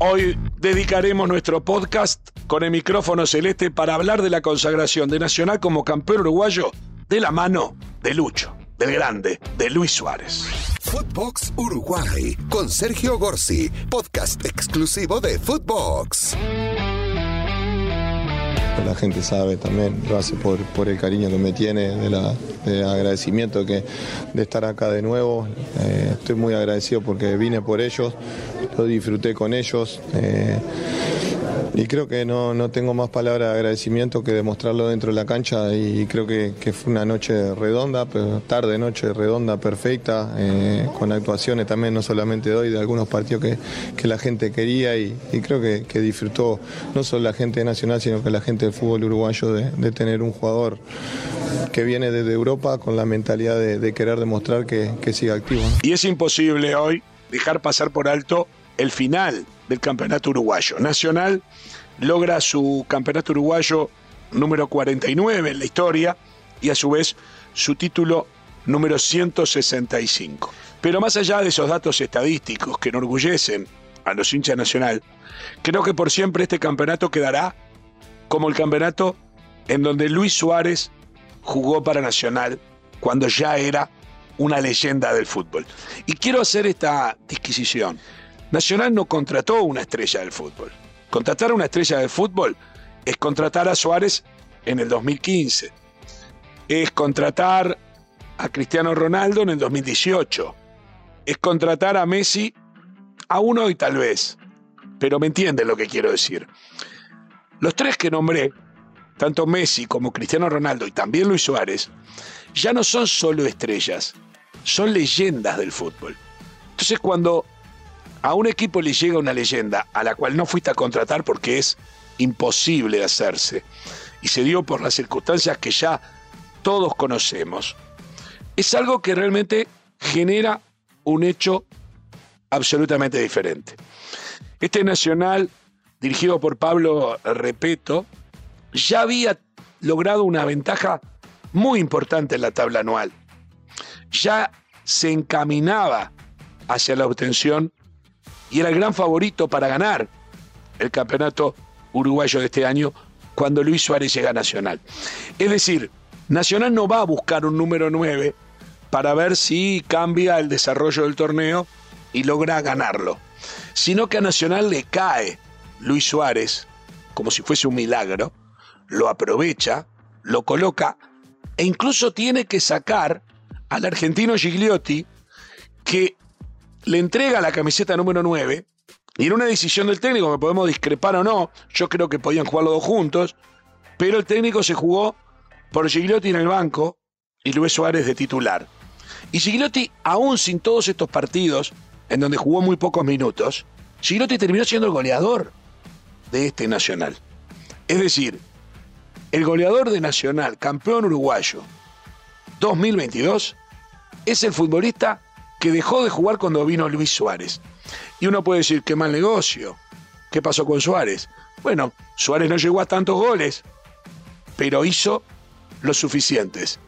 Hoy 0.00 0.38
dedicaremos 0.58 1.28
nuestro 1.28 1.64
podcast 1.64 2.20
con 2.46 2.62
el 2.62 2.70
micrófono 2.70 3.26
celeste 3.26 3.72
para 3.72 3.94
hablar 3.94 4.22
de 4.22 4.30
la 4.30 4.40
consagración 4.42 5.08
de 5.08 5.18
Nacional 5.18 5.58
como 5.58 5.82
campeón 5.82 6.20
uruguayo 6.20 6.70
de 7.08 7.18
la 7.18 7.32
mano 7.32 7.74
de 8.00 8.14
Lucho, 8.14 8.54
del 8.78 8.92
grande, 8.92 9.40
de 9.56 9.70
Luis 9.70 9.90
Suárez. 9.90 10.44
Footbox 10.82 11.52
Uruguay 11.56 12.36
con 12.48 12.68
Sergio 12.68 13.18
Gorsi, 13.18 13.70
podcast 13.90 14.44
exclusivo 14.46 15.20
de 15.20 15.36
Footbox. 15.40 16.36
La 18.86 18.94
gente 18.94 19.22
sabe 19.22 19.56
también, 19.56 20.00
lo 20.08 20.16
hace 20.16 20.34
por, 20.36 20.58
por 20.58 20.88
el 20.88 20.98
cariño 20.98 21.28
que 21.28 21.36
me 21.36 21.52
tiene, 21.52 21.96
de, 21.96 22.08
la, 22.08 22.34
de 22.64 22.84
agradecimiento 22.84 23.66
que, 23.66 23.84
de 24.32 24.42
estar 24.42 24.64
acá 24.64 24.88
de 24.90 25.02
nuevo. 25.02 25.48
Eh, 25.80 26.10
estoy 26.12 26.36
muy 26.36 26.54
agradecido 26.54 27.00
porque 27.02 27.36
vine 27.36 27.60
por 27.60 27.80
ellos, 27.80 28.14
lo 28.78 28.84
disfruté 28.84 29.34
con 29.34 29.52
ellos. 29.52 30.00
eh, 30.14 30.58
y 31.78 31.86
creo 31.86 32.08
que 32.08 32.24
no, 32.24 32.54
no 32.54 32.70
tengo 32.70 32.92
más 32.92 33.08
palabras 33.08 33.50
de 33.50 33.54
agradecimiento 33.54 34.24
que 34.24 34.32
demostrarlo 34.32 34.88
dentro 34.88 35.12
de 35.12 35.14
la 35.14 35.24
cancha 35.24 35.72
y 35.72 36.06
creo 36.06 36.26
que, 36.26 36.52
fue 36.72 36.90
una 36.90 37.04
noche 37.04 37.54
redonda, 37.54 38.04
tarde, 38.48 38.78
noche 38.78 39.12
redonda, 39.12 39.58
perfecta, 39.58 40.34
eh, 40.38 40.88
con 40.98 41.12
actuaciones 41.12 41.68
también 41.68 41.94
no 41.94 42.02
solamente 42.02 42.50
de 42.50 42.56
hoy, 42.56 42.70
de 42.70 42.80
algunos 42.80 43.06
partidos 43.06 43.44
que, 43.44 43.58
que 43.96 44.08
la 44.08 44.18
gente 44.18 44.50
quería 44.50 44.96
y, 44.96 45.14
creo 45.40 45.60
que, 45.60 46.00
disfrutó 46.00 46.58
no 46.96 47.04
solo 47.04 47.22
la 47.22 47.32
gente 47.32 47.62
nacional, 47.64 48.00
sino 48.00 48.24
que 48.24 48.30
la 48.30 48.40
gente 48.40 48.64
del 48.64 48.74
fútbol 48.74 49.04
uruguayo 49.04 49.52
de, 49.52 49.92
tener 49.92 50.20
un 50.20 50.32
jugador 50.32 50.78
que 51.72 51.84
viene 51.84 52.10
desde 52.10 52.32
Europa 52.32 52.78
con 52.78 52.96
la 52.96 53.04
mentalidad 53.04 53.56
de, 53.56 53.94
querer 53.94 54.18
demostrar 54.18 54.66
que, 54.66 55.12
sigue 55.12 55.30
activo. 55.30 55.62
Y 55.82 55.92
es 55.92 56.04
imposible 56.04 56.74
hoy 56.74 57.04
dejar 57.30 57.62
pasar 57.62 57.92
por 57.92 58.08
alto 58.08 58.48
el 58.78 58.90
final 58.90 59.44
del 59.68 59.80
campeonato 59.80 60.30
uruguayo. 60.30 60.78
Nacional 60.78 61.42
logra 62.00 62.40
su 62.40 62.86
campeonato 62.88 63.32
uruguayo 63.32 63.90
número 64.30 64.66
49 64.66 65.50
en 65.50 65.58
la 65.58 65.64
historia 65.64 66.16
y 66.60 66.70
a 66.70 66.74
su 66.74 66.90
vez 66.90 67.16
su 67.54 67.74
título 67.74 68.26
número 68.66 68.98
165. 68.98 70.52
Pero 70.80 71.00
más 71.00 71.16
allá 71.16 71.40
de 71.40 71.48
esos 71.48 71.68
datos 71.68 72.00
estadísticos 72.00 72.78
que 72.78 72.90
enorgullecen 72.90 73.66
a 74.04 74.14
los 74.14 74.32
hinchas 74.32 74.56
nacional, 74.56 75.02
creo 75.62 75.82
que 75.82 75.94
por 75.94 76.10
siempre 76.10 76.44
este 76.44 76.58
campeonato 76.58 77.10
quedará 77.10 77.54
como 78.28 78.48
el 78.48 78.54
campeonato 78.54 79.16
en 79.66 79.82
donde 79.82 80.08
Luis 80.08 80.32
Suárez 80.32 80.90
jugó 81.42 81.82
para 81.82 82.00
Nacional 82.00 82.58
cuando 83.00 83.28
ya 83.28 83.56
era 83.56 83.90
una 84.38 84.60
leyenda 84.60 85.12
del 85.12 85.26
fútbol. 85.26 85.66
Y 86.06 86.12
quiero 86.14 86.40
hacer 86.40 86.66
esta 86.66 87.16
disquisición. 87.28 87.98
Nacional 88.50 88.94
no 88.94 89.04
contrató 89.04 89.62
una 89.62 89.82
estrella 89.82 90.20
del 90.20 90.32
fútbol. 90.32 90.72
Contratar 91.10 91.50
a 91.50 91.54
una 91.54 91.66
estrella 91.66 91.98
del 91.98 92.08
fútbol 92.08 92.56
es 93.04 93.16
contratar 93.16 93.68
a 93.68 93.74
Suárez 93.74 94.24
en 94.64 94.80
el 94.80 94.88
2015. 94.88 95.72
Es 96.68 96.90
contratar 96.90 97.78
a 98.38 98.48
Cristiano 98.48 98.94
Ronaldo 98.94 99.42
en 99.42 99.50
el 99.50 99.58
2018. 99.58 100.54
Es 101.26 101.38
contratar 101.38 101.96
a 101.96 102.06
Messi 102.06 102.54
aún 103.28 103.58
hoy 103.58 103.74
tal 103.74 103.96
vez. 103.96 104.38
Pero 104.98 105.18
me 105.18 105.26
entienden 105.26 105.68
lo 105.68 105.76
que 105.76 105.86
quiero 105.86 106.10
decir. 106.10 106.46
Los 107.60 107.74
tres 107.74 107.96
que 107.96 108.10
nombré, 108.10 108.52
tanto 109.16 109.46
Messi 109.46 109.86
como 109.86 110.12
Cristiano 110.12 110.48
Ronaldo 110.48 110.86
y 110.86 110.90
también 110.90 111.28
Luis 111.28 111.42
Suárez, 111.42 111.90
ya 112.54 112.72
no 112.72 112.82
son 112.82 113.06
solo 113.06 113.44
estrellas, 113.44 114.14
son 114.64 114.92
leyendas 114.92 115.58
del 115.58 115.72
fútbol. 115.72 116.16
Entonces 116.70 116.98
cuando 116.98 117.44
a 118.22 118.34
un 118.34 118.46
equipo 118.46 118.82
le 118.82 118.92
llega 118.92 119.18
una 119.18 119.32
leyenda 119.32 119.86
a 119.92 120.02
la 120.04 120.14
cual 120.14 120.36
no 120.36 120.46
fuiste 120.46 120.70
a 120.70 120.74
contratar 120.74 121.24
porque 121.24 121.58
es 121.58 121.76
imposible 122.18 123.04
hacerse 123.04 123.62
y 124.22 124.28
se 124.28 124.42
dio 124.42 124.62
por 124.62 124.80
las 124.80 124.94
circunstancias 124.94 125.58
que 125.58 125.70
ya 125.70 126.00
todos 126.62 126.94
conocemos, 126.96 127.76
es 128.56 128.74
algo 128.74 129.00
que 129.00 129.14
realmente 129.14 129.68
genera 130.00 130.60
un 131.04 131.22
hecho 131.22 131.64
absolutamente 132.50 133.18
diferente. 133.20 133.74
Este 134.60 134.82
Nacional, 134.82 135.48
dirigido 136.00 136.40
por 136.40 136.56
Pablo 136.56 137.18
Repeto, 137.22 138.04
ya 138.72 139.02
había 139.02 139.38
logrado 139.80 140.24
una 140.24 140.44
ventaja 140.44 141.00
muy 141.52 141.78
importante 141.78 142.34
en 142.34 142.40
la 142.40 142.50
tabla 142.50 142.80
anual. 142.80 143.12
Ya 144.10 144.50
se 144.84 145.12
encaminaba 145.12 146.12
hacia 146.66 146.96
la 146.96 147.06
obtención 147.06 147.72
y 148.50 148.60
era 148.60 148.68
el 148.68 148.76
gran 148.76 148.94
favorito 148.94 149.48
para 149.48 149.68
ganar 149.68 150.08
el 150.78 150.90
campeonato 150.90 151.54
uruguayo 151.92 152.40
de 152.40 152.46
este 152.46 152.64
año 152.64 152.92
cuando 153.34 153.62
Luis 153.62 153.82
Suárez 153.82 154.12
llega 154.12 154.30
a 154.30 154.32
Nacional. 154.32 154.80
Es 155.38 155.50
decir, 155.50 155.90
Nacional 156.28 156.74
no 156.74 156.88
va 156.88 157.00
a 157.00 157.04
buscar 157.04 157.46
un 157.46 157.56
número 157.56 157.90
9 157.90 158.34
para 158.90 159.14
ver 159.14 159.36
si 159.36 159.84
cambia 159.86 160.38
el 160.38 160.48
desarrollo 160.48 161.04
del 161.04 161.16
torneo 161.16 161.66
y 162.12 162.24
logra 162.24 162.60
ganarlo, 162.62 163.18
sino 163.74 164.08
que 164.08 164.18
a 164.18 164.22
Nacional 164.22 164.70
le 164.70 164.84
cae 164.84 165.38
Luis 165.80 166.04
Suárez 166.04 166.66
como 167.18 167.32
si 167.32 167.42
fuese 167.42 167.66
un 167.66 167.74
milagro, 167.74 168.32
lo 168.86 169.08
aprovecha, 169.08 169.88
lo 170.22 170.42
coloca 170.42 170.96
e 171.56 171.64
incluso 171.64 172.12
tiene 172.12 172.44
que 172.44 172.60
sacar 172.60 173.24
al 173.70 173.84
argentino 173.84 174.36
Gigliotti 174.36 175.04
que 175.82 176.16
le 176.84 176.98
entrega 176.98 177.40
la 177.40 177.52
camiseta 177.52 177.96
número 177.96 178.22
9 178.22 178.64
y 179.18 179.26
en 179.26 179.32
una 179.32 179.46
decisión 179.46 179.88
del 179.88 180.00
técnico, 180.00 180.30
que 180.32 180.38
podemos 180.38 180.68
discrepar 180.68 181.16
o 181.16 181.24
no, 181.24 181.50
yo 181.74 181.88
creo 181.88 182.08
que 182.08 182.20
podían 182.20 182.46
jugar 182.46 182.64
los 182.64 182.74
dos 182.74 182.84
juntos, 182.84 183.34
pero 183.96 184.16
el 184.16 184.24
técnico 184.24 184.62
se 184.62 184.74
jugó 184.74 185.16
por 185.72 185.88
Gigliotti 185.88 186.30
en 186.30 186.36
el 186.36 186.46
banco 186.46 186.98
y 187.42 187.52
Luis 187.52 187.72
Suárez 187.72 188.06
de 188.06 188.14
titular. 188.14 188.68
Y 189.32 189.40
Gigliotti, 189.40 189.90
aún 190.04 190.38
sin 190.38 190.60
todos 190.60 190.86
estos 190.86 191.08
partidos, 191.08 191.72
en 192.08 192.20
donde 192.20 192.36
jugó 192.36 192.62
muy 192.62 192.76
pocos 192.76 193.04
minutos, 193.04 193.66
Gigliotti 194.00 194.38
terminó 194.38 194.64
siendo 194.64 194.86
el 194.86 194.92
goleador 194.92 195.52
de 196.30 196.46
este 196.46 196.68
Nacional. 196.68 197.18
Es 197.88 197.98
decir, 197.98 198.38
el 199.32 199.44
goleador 199.44 199.90
de 199.90 200.00
Nacional, 200.00 200.58
campeón 200.58 201.06
uruguayo 201.06 201.62
2022, 202.60 203.56
es 204.26 204.42
el 204.44 204.52
futbolista 204.52 205.20
que 205.58 205.72
dejó 205.72 206.04
de 206.04 206.10
jugar 206.10 206.38
cuando 206.38 206.64
vino 206.64 206.88
Luis 206.88 207.10
Suárez. 207.10 207.60
Y 208.20 208.26
uno 208.26 208.44
puede 208.44 208.60
decir, 208.60 208.82
qué 208.82 208.96
mal 208.96 209.12
negocio. 209.12 209.76
¿Qué 210.30 210.42
pasó 210.42 210.64
con 210.64 210.80
Suárez? 210.80 211.28
Bueno, 211.62 211.92
Suárez 212.16 212.48
no 212.48 212.56
llegó 212.56 212.80
a 212.80 212.86
tantos 212.86 213.16
goles, 213.16 213.64
pero 214.56 214.84
hizo 214.84 215.22
los 215.82 215.96
suficientes. 215.96 216.78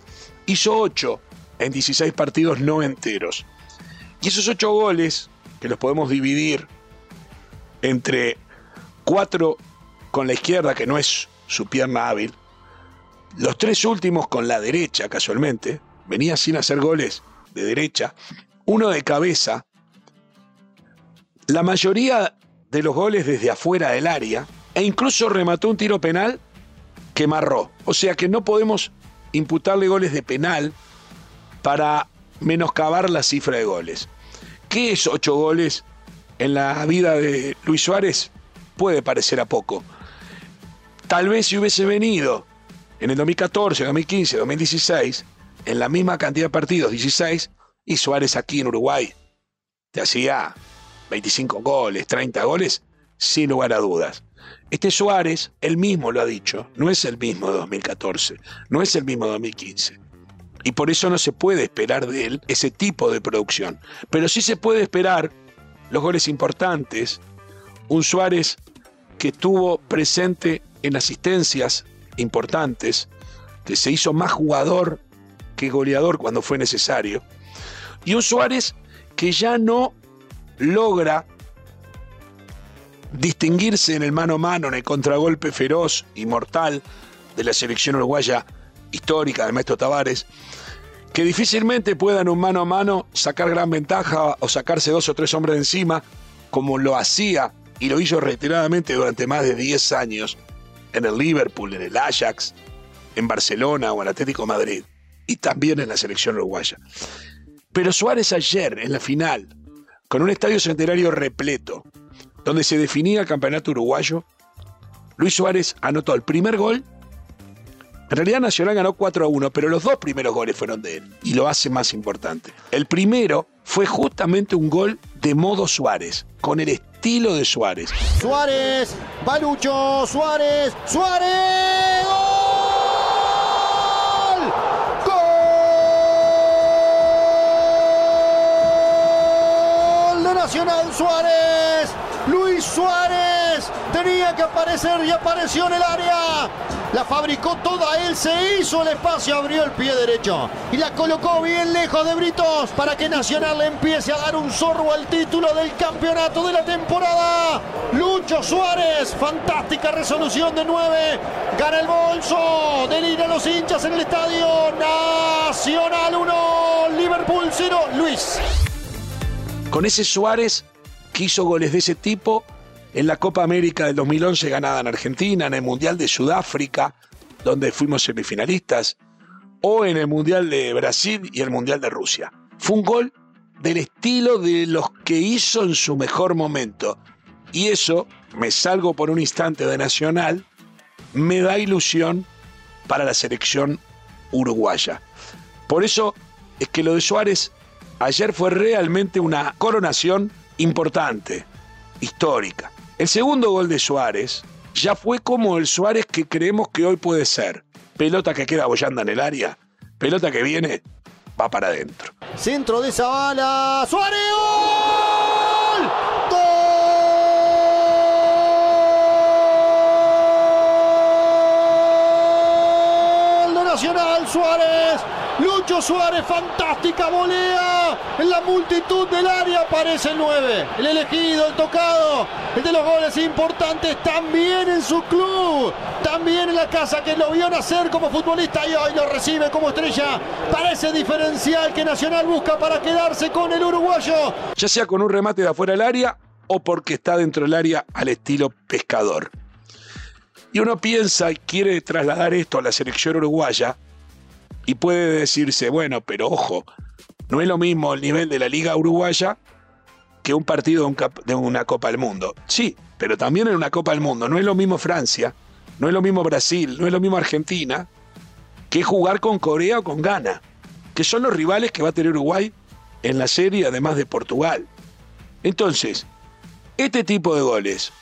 Hizo 0.46 0.76
8 0.76 1.20
en 1.58 1.72
16 1.72 2.12
partidos 2.12 2.60
no 2.60 2.82
enteros. 2.82 3.46
Y 4.20 4.28
esos 4.28 4.48
8 4.48 4.70
goles, 4.70 5.30
que 5.60 5.68
los 5.68 5.78
podemos 5.78 6.10
dividir 6.10 6.66
entre 7.82 8.36
4 9.04 9.56
con 10.10 10.26
la 10.26 10.34
izquierda, 10.34 10.74
que 10.74 10.86
no 10.86 10.98
es 10.98 11.28
su 11.46 11.66
pierna 11.66 12.08
hábil, 12.08 12.32
los 13.38 13.56
tres 13.58 13.84
últimos 13.84 14.28
con 14.28 14.48
la 14.48 14.60
derecha, 14.60 15.08
casualmente, 15.08 15.80
venía 16.06 16.36
sin 16.36 16.56
hacer 16.56 16.80
goles 16.80 17.22
de 17.54 17.62
derecha, 17.62 18.14
uno 18.70 18.90
de 18.90 19.02
cabeza, 19.02 19.66
la 21.48 21.64
mayoría 21.64 22.36
de 22.70 22.84
los 22.84 22.94
goles 22.94 23.26
desde 23.26 23.50
afuera 23.50 23.90
del 23.90 24.06
área, 24.06 24.46
e 24.74 24.84
incluso 24.84 25.28
remató 25.28 25.70
un 25.70 25.76
tiro 25.76 26.00
penal 26.00 26.38
que 27.12 27.26
marró. 27.26 27.72
O 27.84 27.94
sea 27.94 28.14
que 28.14 28.28
no 28.28 28.44
podemos 28.44 28.92
imputarle 29.32 29.88
goles 29.88 30.12
de 30.12 30.22
penal 30.22 30.72
para 31.62 32.06
menoscabar 32.38 33.10
la 33.10 33.24
cifra 33.24 33.56
de 33.56 33.64
goles. 33.64 34.08
¿Qué 34.68 34.92
es 34.92 35.08
ocho 35.08 35.34
goles 35.34 35.84
en 36.38 36.54
la 36.54 36.86
vida 36.86 37.14
de 37.14 37.56
Luis 37.64 37.82
Suárez? 37.82 38.30
Puede 38.76 39.02
parecer 39.02 39.40
a 39.40 39.46
poco. 39.46 39.82
Tal 41.08 41.28
vez 41.28 41.46
si 41.46 41.58
hubiese 41.58 41.84
venido 41.86 42.46
en 43.00 43.10
el 43.10 43.16
2014, 43.16 43.82
2015, 43.82 44.36
2016, 44.36 45.24
en 45.64 45.78
la 45.80 45.88
misma 45.88 46.18
cantidad 46.18 46.46
de 46.46 46.50
partidos, 46.50 46.92
16, 46.92 47.50
y 47.84 47.96
Suárez 47.96 48.36
aquí 48.36 48.60
en 48.60 48.68
Uruguay 48.68 49.12
te 49.90 50.00
hacía 50.00 50.54
25 51.10 51.60
goles, 51.60 52.06
30 52.06 52.44
goles, 52.44 52.82
sin 53.16 53.50
lugar 53.50 53.72
a 53.72 53.78
dudas. 53.78 54.22
Este 54.70 54.90
Suárez, 54.90 55.52
él 55.60 55.76
mismo 55.76 56.12
lo 56.12 56.20
ha 56.20 56.24
dicho, 56.24 56.68
no 56.76 56.90
es 56.90 57.04
el 57.04 57.18
mismo 57.18 57.50
de 57.50 57.58
2014, 57.58 58.36
no 58.68 58.82
es 58.82 58.94
el 58.94 59.04
mismo 59.04 59.26
de 59.26 59.32
2015. 59.32 59.98
Y 60.62 60.72
por 60.72 60.90
eso 60.90 61.10
no 61.10 61.18
se 61.18 61.32
puede 61.32 61.64
esperar 61.64 62.06
de 62.06 62.26
él 62.26 62.40
ese 62.46 62.70
tipo 62.70 63.10
de 63.10 63.20
producción. 63.20 63.80
Pero 64.10 64.28
sí 64.28 64.42
se 64.42 64.56
puede 64.56 64.82
esperar 64.82 65.32
los 65.90 66.02
goles 66.02 66.28
importantes, 66.28 67.20
un 67.88 68.04
Suárez 68.04 68.56
que 69.18 69.28
estuvo 69.28 69.78
presente 69.78 70.62
en 70.82 70.96
asistencias 70.96 71.84
importantes, 72.16 73.08
que 73.64 73.76
se 73.76 73.90
hizo 73.90 74.12
más 74.12 74.32
jugador 74.32 75.00
que 75.56 75.68
goleador 75.68 76.18
cuando 76.18 76.42
fue 76.42 76.58
necesario, 76.58 77.22
y 78.04 78.14
un 78.14 78.22
Suárez 78.22 78.74
que 79.16 79.32
ya 79.32 79.58
no 79.58 79.92
logra 80.58 81.26
distinguirse 83.12 83.94
en 83.94 84.02
el 84.02 84.12
mano 84.12 84.34
a 84.34 84.38
mano, 84.38 84.68
en 84.68 84.74
el 84.74 84.82
contragolpe 84.82 85.52
feroz 85.52 86.04
y 86.14 86.26
mortal 86.26 86.82
de 87.36 87.44
la 87.44 87.52
selección 87.52 87.96
uruguaya 87.96 88.46
histórica 88.92 89.44
del 89.44 89.52
maestro 89.52 89.76
Tavares, 89.76 90.26
que 91.12 91.24
difícilmente 91.24 91.96
puedan 91.96 92.28
un 92.28 92.38
mano 92.38 92.60
a 92.60 92.64
mano 92.64 93.06
sacar 93.12 93.50
gran 93.50 93.70
ventaja 93.70 94.36
o 94.38 94.48
sacarse 94.48 94.90
dos 94.90 95.08
o 95.08 95.14
tres 95.14 95.34
hombres 95.34 95.54
de 95.54 95.58
encima, 95.58 96.02
como 96.50 96.78
lo 96.78 96.96
hacía 96.96 97.52
y 97.78 97.88
lo 97.88 98.00
hizo 98.00 98.20
reiteradamente 98.20 98.94
durante 98.94 99.26
más 99.26 99.42
de 99.42 99.54
10 99.54 99.92
años 99.92 100.38
en 100.92 101.04
el 101.04 101.16
Liverpool, 101.16 101.74
en 101.74 101.82
el 101.82 101.96
Ajax, 101.96 102.54
en 103.16 103.26
Barcelona 103.26 103.92
o 103.92 104.02
en 104.02 104.08
Atlético 104.08 104.46
Madrid, 104.46 104.84
y 105.26 105.36
también 105.36 105.80
en 105.80 105.88
la 105.88 105.96
selección 105.96 106.36
uruguaya. 106.36 106.76
Pero 107.72 107.92
Suárez 107.92 108.32
ayer, 108.32 108.78
en 108.80 108.92
la 108.92 109.00
final, 109.00 109.48
con 110.08 110.22
un 110.22 110.30
estadio 110.30 110.58
centenario 110.58 111.10
repleto, 111.10 111.84
donde 112.44 112.64
se 112.64 112.76
definía 112.76 113.20
el 113.20 113.26
campeonato 113.26 113.70
uruguayo, 113.70 114.24
Luis 115.16 115.34
Suárez 115.34 115.76
anotó 115.80 116.14
el 116.14 116.22
primer 116.22 116.56
gol. 116.56 116.82
En 118.10 118.16
realidad 118.16 118.40
Nacional 118.40 118.74
ganó 118.74 118.94
4 118.94 119.24
a 119.24 119.28
1, 119.28 119.50
pero 119.52 119.68
los 119.68 119.84
dos 119.84 119.98
primeros 119.98 120.34
goles 120.34 120.56
fueron 120.56 120.82
de 120.82 120.96
él, 120.96 121.14
y 121.22 121.34
lo 121.34 121.46
hace 121.46 121.70
más 121.70 121.94
importante. 121.94 122.52
El 122.72 122.86
primero 122.86 123.46
fue 123.62 123.86
justamente 123.86 124.56
un 124.56 124.68
gol 124.68 124.98
de 125.20 125.36
modo 125.36 125.68
Suárez, 125.68 126.26
con 126.40 126.58
el 126.58 126.70
estilo 126.70 127.34
de 127.34 127.44
Suárez. 127.44 127.90
Suárez, 128.20 128.96
Balucho, 129.24 130.06
Suárez, 130.08 130.72
Suárez. 130.86 131.89
Nacional 140.34 140.92
Suárez. 140.92 141.90
Luis 142.26 142.64
Suárez 142.64 143.70
tenía 143.92 144.34
que 144.34 144.42
aparecer 144.42 145.04
y 145.04 145.10
apareció 145.10 145.66
en 145.66 145.74
el 145.74 145.82
área. 145.82 146.48
La 146.92 147.04
fabricó 147.04 147.56
toda 147.62 147.98
él, 148.04 148.16
se 148.16 148.58
hizo 148.58 148.82
el 148.82 148.88
espacio, 148.88 149.36
abrió 149.36 149.62
el 149.62 149.70
pie 149.70 149.94
derecho 149.94 150.50
y 150.72 150.76
la 150.76 150.90
colocó 150.90 151.40
bien 151.40 151.72
lejos 151.72 152.04
de 152.04 152.14
Britos 152.14 152.70
para 152.70 152.96
que 152.96 153.08
Nacional 153.08 153.58
le 153.58 153.66
empiece 153.66 154.12
a 154.12 154.18
dar 154.18 154.34
un 154.34 154.50
zorro 154.50 154.92
al 154.92 155.06
título 155.06 155.54
del 155.54 155.74
campeonato 155.76 156.46
de 156.46 156.52
la 156.52 156.64
temporada. 156.64 157.60
Lucho 157.92 158.42
Suárez, 158.42 159.14
fantástica 159.14 159.92
resolución 159.92 160.54
de 160.54 160.64
9, 160.64 161.20
gana 161.58 161.80
el 161.80 161.86
bolso, 161.86 162.86
delira 162.88 163.28
los 163.28 163.46
hinchas 163.46 163.84
en 163.84 163.92
el 163.92 164.00
estadio. 164.00 164.46
Nacional 164.78 166.16
1, 166.16 166.88
Liverpool 166.96 167.48
0, 167.52 167.80
Luis. 167.94 168.40
Con 169.70 169.86
ese 169.86 170.04
Suárez 170.04 170.64
que 171.12 171.24
hizo 171.24 171.44
goles 171.44 171.70
de 171.70 171.78
ese 171.78 171.94
tipo 171.94 172.44
en 172.92 173.06
la 173.06 173.16
Copa 173.16 173.44
América 173.44 173.86
del 173.86 173.94
2011 173.94 174.50
ganada 174.50 174.80
en 174.80 174.88
Argentina, 174.88 175.46
en 175.46 175.54
el 175.54 175.62
Mundial 175.62 175.96
de 175.96 176.08
Sudáfrica, 176.08 176.94
donde 177.44 177.70
fuimos 177.70 178.02
semifinalistas, 178.02 178.96
o 179.62 179.84
en 179.84 179.96
el 179.96 180.08
Mundial 180.08 180.50
de 180.50 180.74
Brasil 180.74 181.30
y 181.32 181.40
el 181.40 181.50
Mundial 181.50 181.80
de 181.80 181.88
Rusia. 181.88 182.32
Fue 182.58 182.78
un 182.78 182.82
gol 182.82 183.12
del 183.60 183.76
estilo 183.76 184.38
de 184.38 184.66
los 184.66 184.90
que 185.04 185.18
hizo 185.18 185.62
en 185.62 185.76
su 185.76 185.96
mejor 185.96 186.34
momento. 186.34 186.98
Y 187.52 187.68
eso, 187.68 188.08
me 188.36 188.50
salgo 188.50 188.92
por 188.94 189.08
un 189.08 189.20
instante 189.20 189.66
de 189.66 189.78
Nacional, 189.78 190.44
me 191.12 191.40
da 191.40 191.58
ilusión 191.58 192.26
para 192.88 193.04
la 193.04 193.14
selección 193.14 193.78
uruguaya. 194.32 195.00
Por 195.68 195.84
eso 195.84 196.14
es 196.58 196.68
que 196.68 196.82
lo 196.82 196.94
de 196.94 197.00
Suárez 197.00 197.52
ayer 198.00 198.32
fue 198.32 198.50
realmente 198.50 199.20
una 199.20 199.54
coronación 199.58 200.32
importante, 200.56 201.44
histórica. 202.00 202.72
El 202.98 203.06
segundo 203.06 203.50
gol 203.50 203.68
de 203.68 203.78
Suárez 203.78 204.42
ya 204.74 204.96
fue 204.96 205.20
como 205.20 205.58
el 205.58 205.68
Suárez 205.68 206.06
que 206.06 206.26
creemos 206.26 206.68
que 206.68 206.84
hoy 206.84 206.96
puede 206.96 207.24
ser. 207.24 207.64
Pelota 207.96 208.34
que 208.34 208.46
queda 208.46 208.66
bollando 208.66 209.02
en 209.02 209.10
el 209.10 209.20
área, 209.20 209.58
pelota 209.98 210.30
que 210.30 210.42
viene, 210.42 210.82
va 211.40 211.50
para 211.50 211.68
adentro. 211.68 212.12
Centro 212.36 212.80
de 212.80 212.90
Zavala, 212.90 213.86
Suárez. 213.88 214.18
¡Gol! 214.32 215.82
¡Gol! 216.30 216.40
de 223.54 223.64
Nacional 223.64 224.26
Suárez. 224.26 225.00
Lucho 225.40 225.80
Suárez, 225.80 226.24
fantástica 226.26 227.08
volea. 227.08 227.98
En 228.18 228.28
la 228.28 228.42
multitud 228.42 229.08
del 229.08 229.26
área 229.26 229.62
aparece 229.62 230.10
el 230.10 230.18
9. 230.18 230.68
El 230.78 230.86
elegido, 230.86 231.46
el 231.46 231.54
tocado. 231.54 232.26
El 232.54 232.62
de 232.62 232.72
los 232.72 232.84
goles 232.84 233.16
importantes 233.16 234.02
también 234.02 234.68
en 234.68 234.82
su 234.82 235.02
club. 235.04 235.72
También 236.02 236.50
en 236.50 236.56
la 236.56 236.68
casa 236.68 237.02
que 237.02 237.16
lo 237.16 237.30
vio 237.30 237.48
nacer 237.48 237.88
como 237.88 238.10
futbolista 238.10 238.66
y 238.68 238.74
hoy 238.74 238.92
lo 238.94 239.08
recibe 239.08 239.50
como 239.50 239.68
estrella. 239.68 240.20
Parece 240.50 240.92
diferencial 240.92 241.72
que 241.72 241.84
Nacional 241.84 242.26
busca 242.26 242.58
para 242.58 242.82
quedarse 242.82 243.30
con 243.30 243.50
el 243.52 243.62
uruguayo. 243.62 244.34
Ya 244.54 244.68
sea 244.68 244.84
con 244.84 245.00
un 245.00 245.08
remate 245.08 245.42
de 245.42 245.48
afuera 245.48 245.72
del 245.72 245.82
área 245.82 246.18
o 246.48 246.60
porque 246.60 246.94
está 246.94 247.16
dentro 247.16 247.44
del 247.44 247.54
área 247.54 247.86
al 247.94 248.08
estilo 248.08 248.50
pescador. 248.66 249.30
Y 250.52 250.58
uno 250.58 250.76
piensa 250.76 251.30
y 251.30 251.36
quiere 251.36 251.80
trasladar 251.80 252.34
esto 252.34 252.58
a 252.58 252.62
la 252.62 252.72
selección 252.72 253.16
uruguaya 253.16 253.76
y 254.66 254.74
puede 254.74 255.20
decirse, 255.20 255.70
bueno, 255.70 256.00
pero 256.00 256.28
ojo, 256.28 256.64
no 257.28 257.40
es 257.40 257.48
lo 257.48 257.58
mismo 257.58 257.94
el 257.94 258.00
nivel 258.00 258.28
de 258.28 258.38
la 258.38 258.48
Liga 258.48 258.76
Uruguaya 258.76 259.38
que 260.22 260.34
un 260.34 260.44
partido 260.44 260.92
de, 261.26 261.34
una 261.34 261.64
Copa 261.64 261.88
del 261.88 261.98
Mundo. 261.98 262.34
Sí, 262.46 262.76
pero 262.98 263.16
también 263.16 263.48
en 263.48 263.54
una 263.54 263.70
Copa 263.70 263.92
del 263.92 264.00
Mundo. 264.00 264.28
No 264.28 264.38
es 264.38 264.44
lo 264.44 264.54
mismo 264.54 264.78
Francia, 264.78 265.34
no 265.78 265.88
es 265.88 265.94
lo 265.94 266.02
mismo 266.02 266.22
Brasil, 266.22 266.76
no 266.78 266.86
es 266.86 266.92
lo 266.92 267.00
mismo 267.00 267.16
Argentina, 267.16 267.88
que 268.68 268.82
jugar 268.82 269.20
con 269.20 269.38
Corea 269.38 269.78
o 269.78 269.84
con 269.84 270.02
Ghana, 270.02 270.42
que 270.94 271.04
son 271.04 271.22
los 271.22 271.32
rivales 271.32 271.72
que 271.72 271.82
va 271.82 271.88
a 271.88 271.92
tener 271.92 272.12
Uruguay 272.12 272.52
en 273.02 273.18
la 273.18 273.28
serie, 273.28 273.66
además 273.66 273.96
de 273.96 274.06
Portugal. 274.06 274.66
Entonces, 275.42 276.06
este 276.76 277.02
tipo 277.02 277.34
de 277.34 277.40
goles, 277.40 277.92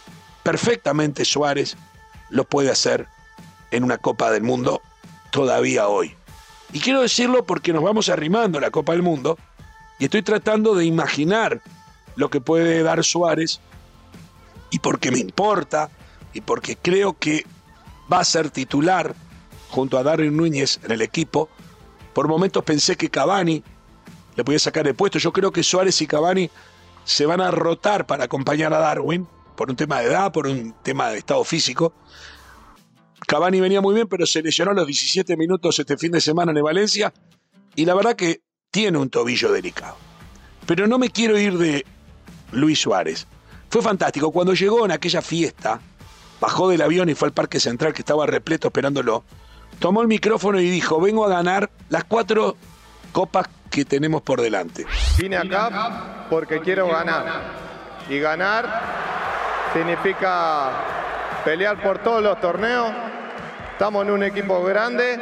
perfectamente 0.43 1.25
Suárez 1.25 1.76
los 2.31 2.46
puede 2.46 2.70
hacer 2.70 3.06
en 3.70 3.84
una 3.84 3.99
Copa 3.99 4.31
del 4.31 4.43
Mundo 4.43 4.82
todavía 5.31 5.88
hoy. 5.88 6.18
Y 6.73 6.81
quiero 6.81 7.00
decirlo 7.00 7.44
porque 7.44 7.73
nos 7.73 7.82
vamos 7.82 8.09
arrimando 8.09 8.59
a 8.59 8.61
la 8.61 8.70
Copa 8.70 8.93
del 8.93 9.03
Mundo 9.03 9.38
y 9.99 10.05
estoy 10.05 10.23
tratando 10.23 10.75
de 10.75 10.85
imaginar 10.85 11.62
lo 12.17 12.29
que 12.31 12.41
puede 12.41 12.82
dar 12.82 13.03
Suárez 13.05 13.61
y 14.70 14.81
porque 14.81 15.11
me 15.11 15.19
importa 15.19 15.91
y 16.32 16.41
porque 16.41 16.77
creo 16.77 17.19
que 17.19 17.46
va 18.13 18.20
a 18.20 18.25
ser 18.25 18.51
titular 18.51 19.15
junto 19.70 19.98
a 19.98 20.03
Darwin 20.03 20.37
Núñez 20.37 20.81
en 20.84 20.93
el 20.93 21.03
equipo. 21.03 21.48
Por 22.13 22.29
momentos 22.29 22.65
pensé 22.65 22.96
que 22.96 23.10
Cavani 23.10 23.63
le 24.37 24.44
podía 24.44 24.58
sacar 24.58 24.87
el 24.87 24.94
puesto. 24.94 25.19
Yo 25.19 25.32
creo 25.32 25.51
que 25.53 25.63
Suárez 25.63 26.01
y 26.03 26.06
Cavani 26.06 26.51
se 27.05 27.25
van 27.25 27.41
a 27.41 27.51
rotar 27.51 28.06
para 28.06 28.25
acompañar 28.25 28.75
a 28.75 28.79
Darwin 28.79 29.27
por 29.56 29.70
un 29.70 29.77
tema 29.77 30.01
de 30.01 30.06
edad, 30.06 30.32
por 30.32 30.46
un 30.46 30.75
tema 30.82 31.10
de 31.10 31.19
estado 31.19 31.43
físico. 31.44 31.93
Cavani 33.27 33.60
venía 33.60 33.81
muy 33.81 33.94
bien, 33.94 34.08
pero 34.08 34.27
se 34.27 34.43
lesionó 34.43 34.70
a 34.70 34.75
los 34.75 34.87
17 34.87 35.37
minutos 35.37 35.79
este 35.79 35.96
fin 35.96 36.13
de 36.13 36.20
semana 36.20 36.53
en 36.53 36.63
Valencia 36.63 37.13
y 37.75 37.84
la 37.84 37.94
verdad 37.94 38.17
que 38.17 38.43
tiene 38.70 38.98
un 38.98 39.10
tobillo 39.10 39.53
delicado. 39.53 39.96
Pero 40.67 40.87
no 40.87 40.98
me 40.98 41.10
quiero 41.10 41.39
ir 41.39 41.56
de 41.58 41.84
Luis 42.53 42.81
Suárez. 42.81 43.27
Fue 43.70 43.82
fantástico. 43.82 44.31
Cuando 44.32 44.55
llegó 44.55 44.84
en 44.84 44.93
aquella 44.93 45.22
fiesta, 45.22 45.81
bajó 46.41 46.69
del 46.69 46.82
avión 46.82 47.08
y 47.08 47.15
fue 47.15 47.29
al 47.29 47.34
Parque 47.34 47.60
Central 47.60 47.93
que 47.93 48.03
estaba 48.03 48.27
repleto 48.27 48.69
esperándolo. 48.69 49.25
Tomó 49.79 50.03
el 50.03 50.08
micrófono 50.08 50.60
y 50.60 50.69
dijo, 50.69 51.01
vengo 51.01 51.25
a 51.25 51.29
ganar 51.29 51.70
las 51.89 52.05
cuatro 52.05 52.56
copas 53.13 53.46
que 53.70 53.84
tenemos 53.84 54.22
por 54.22 54.41
delante. 54.41 54.87
Vine 55.19 55.37
acá 55.37 56.27
porque 56.31 56.60
quiero 56.60 56.89
ganar. 56.89 57.69
Y 58.08 58.19
ganar 58.19 58.67
significa 59.72 60.72
pelear 61.44 61.82
por 61.82 61.98
todos 61.98 62.22
los 62.22 62.41
torneos. 62.41 62.93
Estamos 63.79 64.05
en 64.06 64.11
un 64.11 64.25
equipo 64.25 64.61
grande 64.65 65.20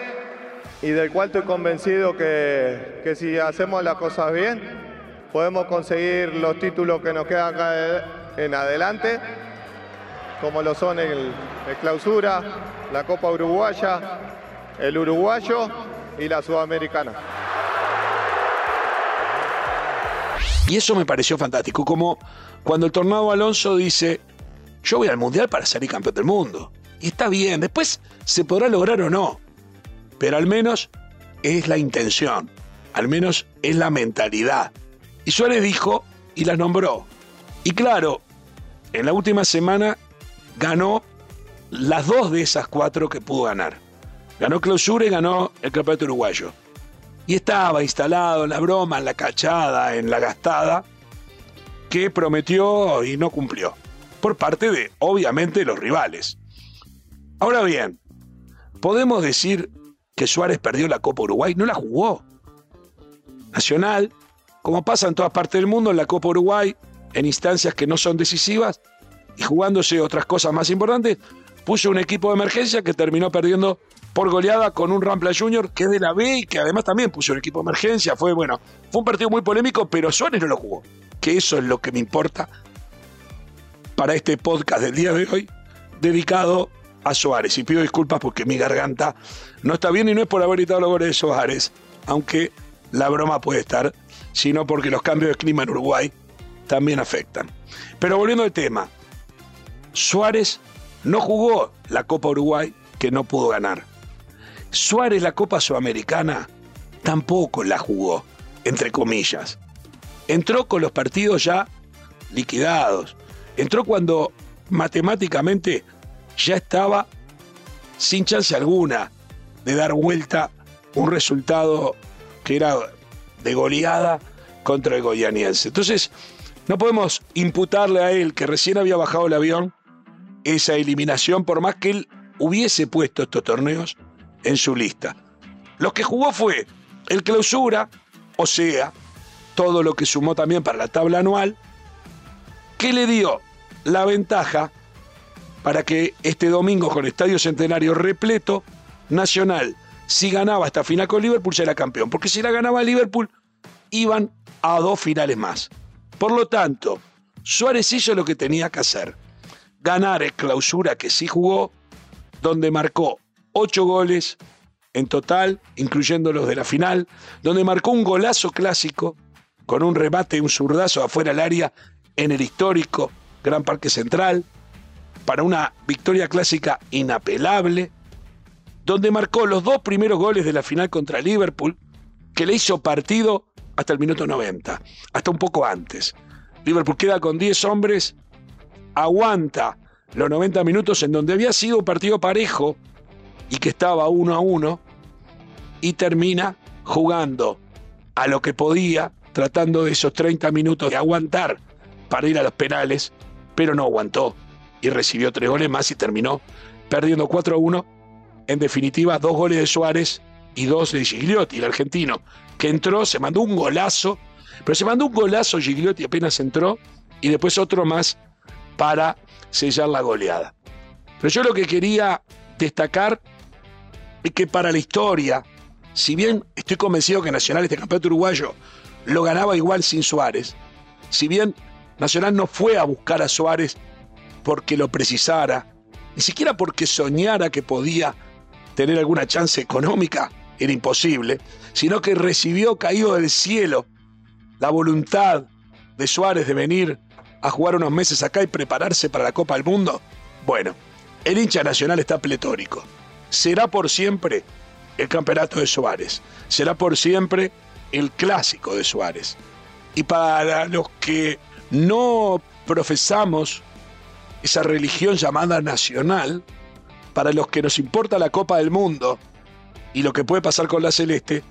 y 0.80 0.88
del 0.88 1.12
cual 1.12 1.26
estoy 1.26 1.42
convencido 1.42 2.16
que, 2.16 3.02
que 3.04 3.14
si 3.14 3.38
hacemos 3.38 3.84
las 3.84 3.96
cosas 3.96 4.32
bien, 4.32 4.62
podemos 5.30 5.66
conseguir 5.66 6.34
los 6.36 6.58
títulos 6.58 7.02
que 7.02 7.12
nos 7.12 7.26
quedan 7.26 7.54
acá 7.54 8.32
en 8.38 8.54
adelante, 8.54 9.20
como 10.40 10.62
lo 10.62 10.74
son 10.74 10.98
el, 10.98 11.34
el 11.68 11.76
Clausura, 11.82 12.42
la 12.94 13.04
Copa 13.04 13.30
Uruguaya, 13.30 14.00
el 14.78 14.96
Uruguayo 14.96 15.68
y 16.18 16.26
la 16.26 16.40
Sudamericana. 16.40 17.12
Y 20.66 20.78
eso 20.78 20.94
me 20.94 21.04
pareció 21.04 21.36
fantástico, 21.36 21.84
como 21.84 22.18
cuando 22.64 22.86
el 22.86 22.92
Tornado 22.92 23.30
Alonso 23.30 23.76
dice, 23.76 24.18
yo 24.82 24.96
voy 24.96 25.08
al 25.08 25.18
Mundial 25.18 25.50
para 25.50 25.66
salir 25.66 25.90
campeón 25.90 26.14
del 26.14 26.24
mundo. 26.24 26.72
Y 27.00 27.08
está 27.08 27.28
bien, 27.28 27.60
después 27.60 28.00
se 28.24 28.44
podrá 28.44 28.68
lograr 28.68 29.00
o 29.02 29.10
no, 29.10 29.40
pero 30.18 30.36
al 30.36 30.46
menos 30.46 30.90
es 31.42 31.68
la 31.68 31.78
intención, 31.78 32.50
al 32.92 33.08
menos 33.08 33.46
es 33.62 33.76
la 33.76 33.90
mentalidad. 33.90 34.72
Y 35.24 35.30
Suárez 35.30 35.62
dijo 35.62 36.04
y 36.34 36.44
la 36.44 36.56
nombró. 36.56 37.06
Y 37.64 37.72
claro, 37.72 38.20
en 38.92 39.06
la 39.06 39.12
última 39.12 39.44
semana 39.44 39.98
ganó 40.56 41.02
las 41.70 42.06
dos 42.06 42.30
de 42.30 42.42
esas 42.42 42.68
cuatro 42.68 43.08
que 43.08 43.20
pudo 43.20 43.44
ganar. 43.44 43.78
Ganó 44.38 44.60
clausura 44.60 45.04
y 45.04 45.10
ganó 45.10 45.52
el 45.62 45.72
campeonato 45.72 46.04
uruguayo. 46.04 46.52
Y 47.26 47.34
estaba 47.34 47.82
instalado 47.82 48.44
en 48.44 48.50
la 48.50 48.60
broma, 48.60 48.98
en 48.98 49.04
la 49.04 49.14
cachada, 49.14 49.96
en 49.96 50.10
la 50.10 50.20
gastada, 50.20 50.84
que 51.90 52.10
prometió 52.10 53.02
y 53.02 53.16
no 53.16 53.30
cumplió. 53.30 53.74
Por 54.20 54.36
parte 54.36 54.70
de, 54.70 54.92
obviamente, 54.98 55.64
los 55.64 55.78
rivales. 55.78 56.38
Ahora 57.38 57.62
bien, 57.62 58.00
¿podemos 58.80 59.22
decir 59.22 59.70
que 60.14 60.26
Suárez 60.26 60.58
perdió 60.58 60.88
la 60.88 61.00
Copa 61.00 61.22
Uruguay? 61.22 61.54
No 61.54 61.66
la 61.66 61.74
jugó. 61.74 62.22
Nacional, 63.52 64.10
como 64.62 64.82
pasa 64.82 65.08
en 65.08 65.14
todas 65.14 65.32
partes 65.32 65.60
del 65.60 65.66
mundo, 65.66 65.90
en 65.90 65.98
la 65.98 66.06
Copa 66.06 66.28
Uruguay, 66.28 66.74
en 67.12 67.26
instancias 67.26 67.74
que 67.74 67.86
no 67.86 67.98
son 67.98 68.16
decisivas 68.16 68.80
y 69.36 69.42
jugándose 69.42 70.00
otras 70.00 70.24
cosas 70.24 70.52
más 70.54 70.70
importantes, 70.70 71.18
puso 71.64 71.90
un 71.90 71.98
equipo 71.98 72.28
de 72.28 72.36
emergencia 72.36 72.82
que 72.82 72.94
terminó 72.94 73.30
perdiendo 73.30 73.78
por 74.14 74.30
goleada 74.30 74.70
con 74.70 74.90
un 74.90 75.02
Rampla 75.02 75.32
Junior 75.38 75.70
que 75.72 75.84
es 75.84 75.90
de 75.90 76.00
la 76.00 76.14
B 76.14 76.38
y 76.38 76.46
que 76.46 76.58
además 76.58 76.84
también 76.84 77.10
puso 77.10 77.32
un 77.32 77.38
equipo 77.38 77.58
de 77.58 77.64
emergencia. 77.64 78.16
Fue 78.16 78.32
bueno, 78.32 78.60
fue 78.90 79.00
un 79.00 79.04
partido 79.04 79.28
muy 79.28 79.42
polémico, 79.42 79.90
pero 79.90 80.10
Suárez 80.10 80.40
no 80.40 80.46
lo 80.46 80.56
jugó. 80.56 80.82
Que 81.20 81.36
eso 81.36 81.58
es 81.58 81.64
lo 81.64 81.78
que 81.78 81.92
me 81.92 81.98
importa 81.98 82.48
para 83.94 84.14
este 84.14 84.38
podcast 84.38 84.80
del 84.82 84.94
día 84.94 85.12
de 85.12 85.26
hoy, 85.30 85.50
dedicado 86.00 86.70
a 87.04 87.14
Suárez. 87.14 87.56
Y 87.58 87.64
pido 87.64 87.82
disculpas 87.82 88.20
porque 88.20 88.44
mi 88.44 88.56
garganta 88.56 89.14
no 89.62 89.74
está 89.74 89.90
bien 89.90 90.08
y 90.08 90.14
no 90.14 90.22
es 90.22 90.26
por 90.28 90.42
haber 90.42 90.58
gritado 90.58 90.80
los 90.80 90.90
goles 90.90 91.08
de 91.08 91.14
Suárez, 91.14 91.72
aunque 92.06 92.52
la 92.92 93.08
broma 93.08 93.40
puede 93.40 93.60
estar, 93.60 93.94
sino 94.32 94.66
porque 94.66 94.90
los 94.90 95.02
cambios 95.02 95.30
de 95.30 95.36
clima 95.36 95.62
en 95.62 95.70
Uruguay 95.70 96.12
también 96.66 97.00
afectan. 97.00 97.50
Pero 97.98 98.18
volviendo 98.18 98.44
al 98.44 98.52
tema, 98.52 98.88
Suárez 99.92 100.60
no 101.04 101.20
jugó 101.20 101.72
la 101.88 102.04
Copa 102.04 102.28
Uruguay 102.28 102.74
que 102.98 103.10
no 103.10 103.24
pudo 103.24 103.48
ganar. 103.48 103.84
Suárez 104.70 105.22
la 105.22 105.32
Copa 105.32 105.60
Sudamericana 105.60 106.48
tampoco 107.02 107.64
la 107.64 107.78
jugó, 107.78 108.24
entre 108.64 108.90
comillas. 108.90 109.58
Entró 110.28 110.66
con 110.66 110.82
los 110.82 110.92
partidos 110.92 111.44
ya 111.44 111.68
liquidados. 112.32 113.16
Entró 113.56 113.84
cuando 113.84 114.32
matemáticamente 114.68 115.84
ya 116.36 116.56
estaba 116.56 117.06
sin 117.98 118.24
chance 118.24 118.54
alguna 118.54 119.10
de 119.64 119.74
dar 119.74 119.92
vuelta 119.92 120.50
un 120.94 121.10
resultado 121.10 121.96
que 122.44 122.56
era 122.56 122.76
de 123.42 123.54
goleada 123.54 124.18
contra 124.62 124.96
el 124.96 125.02
goianiense. 125.02 125.68
Entonces, 125.68 126.10
no 126.68 126.78
podemos 126.78 127.22
imputarle 127.34 128.02
a 128.02 128.10
él, 128.10 128.34
que 128.34 128.46
recién 128.46 128.78
había 128.78 128.96
bajado 128.96 129.26
el 129.26 129.34
avión, 129.34 129.72
esa 130.44 130.74
eliminación, 130.74 131.44
por 131.44 131.60
más 131.60 131.76
que 131.76 131.90
él 131.90 132.08
hubiese 132.38 132.86
puesto 132.86 133.22
estos 133.22 133.44
torneos 133.44 133.96
en 134.44 134.56
su 134.56 134.74
lista. 134.74 135.16
Lo 135.78 135.92
que 135.92 136.02
jugó 136.02 136.32
fue 136.32 136.66
el 137.08 137.22
clausura, 137.22 137.88
o 138.36 138.46
sea, 138.46 138.92
todo 139.54 139.82
lo 139.82 139.94
que 139.94 140.06
sumó 140.06 140.34
también 140.34 140.62
para 140.62 140.78
la 140.78 140.88
tabla 140.88 141.20
anual, 141.20 141.56
que 142.78 142.92
le 142.92 143.06
dio 143.06 143.40
la 143.84 144.04
ventaja 144.04 144.70
para 145.66 145.82
que 145.82 146.14
este 146.22 146.48
domingo 146.48 146.88
con 146.88 147.06
Estadio 147.06 147.40
Centenario 147.40 147.92
repleto, 147.92 148.62
Nacional, 149.08 149.74
si 150.06 150.30
ganaba 150.30 150.64
esta 150.64 150.84
final 150.84 151.08
con 151.08 151.20
Liverpool, 151.20 151.52
era 151.58 151.74
campeón. 151.74 152.08
Porque 152.08 152.28
si 152.28 152.40
la 152.40 152.52
ganaba 152.52 152.84
Liverpool, 152.84 153.28
iban 153.90 154.30
a 154.62 154.78
dos 154.78 155.00
finales 155.00 155.36
más. 155.36 155.68
Por 156.18 156.30
lo 156.30 156.46
tanto, 156.46 157.00
Suárez 157.42 157.92
hizo 157.92 158.14
lo 158.14 158.24
que 158.24 158.36
tenía 158.36 158.70
que 158.70 158.78
hacer. 158.78 159.16
Ganar 159.80 160.22
el 160.22 160.34
clausura 160.34 160.94
que 160.94 161.10
sí 161.10 161.26
jugó, 161.26 161.72
donde 162.42 162.70
marcó 162.70 163.18
ocho 163.50 163.86
goles 163.86 164.38
en 164.92 165.08
total, 165.08 165.60
incluyendo 165.74 166.32
los 166.32 166.46
de 166.46 166.54
la 166.54 166.64
final, 166.64 167.08
donde 167.42 167.64
marcó 167.64 167.90
un 167.90 168.04
golazo 168.04 168.52
clásico 168.52 169.16
con 169.66 169.82
un 169.82 169.96
remate, 169.96 170.40
un 170.40 170.48
zurdazo 170.48 171.02
afuera 171.02 171.32
del 171.32 171.40
área 171.40 171.72
en 172.14 172.30
el 172.30 172.40
histórico 172.40 173.10
Gran 173.42 173.64
Parque 173.64 173.90
Central, 173.90 174.44
para 175.26 175.42
una 175.42 175.74
victoria 175.86 176.28
clásica 176.28 176.78
inapelable, 176.90 177.90
donde 178.86 179.10
marcó 179.10 179.44
los 179.44 179.64
dos 179.64 179.80
primeros 179.80 180.18
goles 180.18 180.44
de 180.44 180.52
la 180.52 180.62
final 180.62 180.88
contra 180.88 181.20
Liverpool, 181.20 181.76
que 182.34 182.46
le 182.46 182.54
hizo 182.54 182.78
partido 182.78 183.44
hasta 183.74 183.92
el 183.92 183.98
minuto 183.98 184.26
90, 184.26 184.80
hasta 185.12 185.30
un 185.30 185.38
poco 185.38 185.66
antes. 185.66 186.14
Liverpool 186.64 186.96
queda 186.96 187.20
con 187.20 187.36
10 187.36 187.64
hombres, 187.64 188.14
aguanta 188.94 189.76
los 190.14 190.30
90 190.30 190.62
minutos 190.64 191.02
en 191.02 191.12
donde 191.12 191.32
había 191.32 191.52
sido 191.52 191.78
un 191.78 191.84
partido 191.84 192.20
parejo 192.20 192.76
y 193.50 193.56
que 193.58 193.70
estaba 193.70 194.08
uno 194.08 194.34
a 194.34 194.38
uno, 194.38 194.80
y 195.80 195.92
termina 195.92 196.56
jugando 196.84 197.58
a 198.14 198.26
lo 198.28 198.40
que 198.40 198.54
podía, 198.54 199.12
tratando 199.32 199.84
de 199.84 199.92
esos 199.92 200.12
30 200.12 200.50
minutos 200.52 200.90
de 200.90 200.96
aguantar 200.96 201.58
para 202.08 202.28
ir 202.28 202.38
a 202.38 202.42
los 202.42 202.52
penales, 202.52 203.12
pero 203.54 203.74
no 203.74 203.82
aguantó 203.82 204.34
y 204.80 204.90
recibió 204.90 205.32
tres 205.32 205.48
goles 205.48 205.68
más 205.68 205.90
y 205.90 205.94
terminó 205.94 206.40
perdiendo 206.88 207.26
4 207.26 207.56
a 207.56 207.58
1. 207.58 207.86
En 208.48 208.58
definitiva, 208.58 209.18
dos 209.18 209.32
goles 209.32 209.58
de 209.58 209.66
Suárez 209.66 210.22
y 210.54 210.66
dos 210.66 210.92
de 210.92 211.04
Gigliotti, 211.04 211.58
el 211.58 211.64
argentino, 211.64 212.20
que 212.58 212.68
entró, 212.68 213.04
se 213.04 213.18
mandó 213.18 213.40
un 213.40 213.56
golazo, 213.56 214.18
pero 214.64 214.74
se 214.74 214.84
mandó 214.84 215.06
un 215.06 215.12
golazo 215.12 215.58
Gigliotti 215.58 216.04
apenas 216.04 216.38
entró 216.40 216.78
y 217.20 217.28
después 217.28 217.58
otro 217.58 217.84
más 217.84 218.16
para 218.76 219.16
sellar 219.50 219.88
la 219.88 220.00
goleada. 220.00 220.54
Pero 221.20 221.30
yo 221.30 221.42
lo 221.42 221.54
que 221.54 221.66
quería 221.66 222.22
destacar 222.58 223.20
es 224.22 224.30
que 224.32 224.46
para 224.46 224.72
la 224.72 224.78
historia, 224.78 225.42
si 225.94 226.14
bien 226.14 226.44
estoy 226.54 226.76
convencido 226.76 227.22
que 227.22 227.30
Nacional 227.30 227.64
este 227.64 227.76
campeonato 227.76 228.08
uruguayo 228.08 228.54
lo 229.06 229.22
ganaba 229.22 229.56
igual 229.56 229.82
sin 229.82 230.02
Suárez, 230.02 230.54
si 231.10 231.28
bien 231.28 231.54
Nacional 231.98 232.34
no 232.34 232.46
fue 232.46 232.76
a 232.76 232.84
buscar 232.84 233.22
a 233.22 233.28
Suárez 233.28 233.76
porque 234.46 234.76
lo 234.76 234.86
precisara, 234.86 235.66
ni 236.14 236.22
siquiera 236.22 236.56
porque 236.56 236.86
soñara 236.86 237.50
que 237.50 237.64
podía 237.64 238.14
tener 238.76 238.96
alguna 238.96 239.26
chance 239.26 239.60
económica, 239.60 240.30
era 240.60 240.72
imposible, 240.72 241.40
sino 241.72 242.00
que 242.00 242.14
recibió 242.14 242.76
caído 242.76 243.14
del 243.14 243.28
cielo 243.28 243.86
la 244.60 244.70
voluntad 244.70 245.46
de 245.98 246.06
Suárez 246.06 246.46
de 246.46 246.54
venir 246.54 246.96
a 247.42 247.50
jugar 247.50 247.74
unos 247.74 247.90
meses 247.90 248.22
acá 248.22 248.40
y 248.40 248.46
prepararse 248.46 249.10
para 249.10 249.24
la 249.24 249.32
Copa 249.32 249.54
del 249.54 249.64
Mundo. 249.64 250.00
Bueno, 250.46 250.76
el 251.24 251.38
hincha 251.38 251.64
nacional 251.64 251.98
está 251.98 252.18
pletórico. 252.18 252.84
Será 253.30 253.66
por 253.66 253.90
siempre 253.90 254.44
el 254.96 255.08
campeonato 255.08 255.58
de 255.58 255.66
Suárez. 255.66 256.22
Será 256.46 256.74
por 256.74 256.96
siempre 256.96 257.50
el 257.90 258.12
clásico 258.12 258.76
de 258.76 258.84
Suárez. 258.84 259.36
Y 259.96 260.04
para 260.04 260.66
los 260.66 260.88
que 261.00 261.36
no 261.72 262.40
profesamos 262.64 263.64
esa 264.46 264.62
religión 264.62 265.16
llamada 265.16 265.60
nacional, 265.60 266.42
para 267.12 267.32
los 267.32 267.48
que 267.48 267.62
nos 267.62 267.78
importa 267.78 268.18
la 268.18 268.30
Copa 268.30 268.58
del 268.58 268.70
Mundo 268.70 269.18
y 269.92 270.02
lo 270.02 270.12
que 270.12 270.24
puede 270.24 270.40
pasar 270.40 270.68
con 270.68 270.82
la 270.82 270.92
Celeste, 270.92 271.42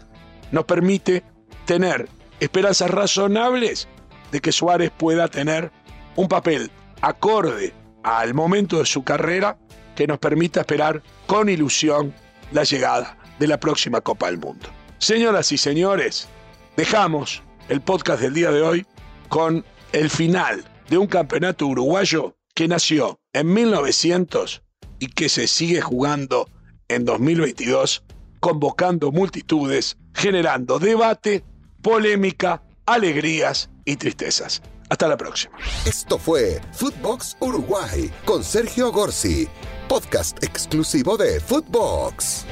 nos 0.52 0.66
permite 0.66 1.24
tener 1.66 2.08
esperanzas 2.40 2.90
razonables 2.90 3.88
de 4.32 4.40
que 4.40 4.52
Suárez 4.52 4.92
pueda 4.96 5.28
tener 5.28 5.72
un 6.16 6.28
papel 6.28 6.72
acorde 7.02 7.74
al 8.04 8.34
momento 8.34 8.80
de 8.80 8.86
su 8.86 9.04
carrera 9.04 9.58
que 9.96 10.08
nos 10.08 10.20
permita 10.20 10.62
esperar 10.62 11.02
con 11.28 11.50
ilusión 11.50 12.14
la 12.52 12.64
llegada 12.64 13.18
de 13.40 13.48
la 13.48 13.60
próxima 13.60 14.00
Copa 14.02 14.28
del 14.28 14.38
Mundo. 14.38 14.70
Señoras 15.00 15.52
y 15.52 15.58
señores, 15.58 16.30
dejamos 16.78 17.44
el 17.68 17.82
podcast 17.82 18.22
del 18.22 18.34
día 18.34 18.52
de 18.52 18.62
hoy 18.62 18.86
con 19.28 19.66
el 19.92 20.10
final 20.10 20.64
de 20.90 20.98
un 20.98 21.08
campeonato 21.08 21.68
uruguayo 21.68 22.36
que 22.56 22.68
nació 22.68 23.20
en 23.34 23.54
1900 23.54 24.64
y 25.00 25.08
que 25.08 25.30
se 25.30 25.46
sigue 25.48 25.82
jugando 25.82 26.50
en 26.88 27.04
2022, 27.04 28.04
convocando 28.40 29.12
multitudes, 29.12 29.98
generando 30.14 30.80
debate, 30.80 31.44
polémica, 31.82 32.64
alegrías 32.86 33.70
y 33.84 33.98
tristezas. 33.98 34.62
Hasta 34.90 35.08
la 35.08 35.18
próxima. 35.18 35.58
Esto 35.86 36.18
fue 36.18 36.62
Footbox 36.74 37.36
Uruguay 37.40 38.10
con 38.24 38.44
Sergio 38.44 38.92
Gorsi, 38.92 39.48
podcast 39.90 40.42
exclusivo 40.44 41.18
de 41.18 41.40
Footbox. 41.40 42.46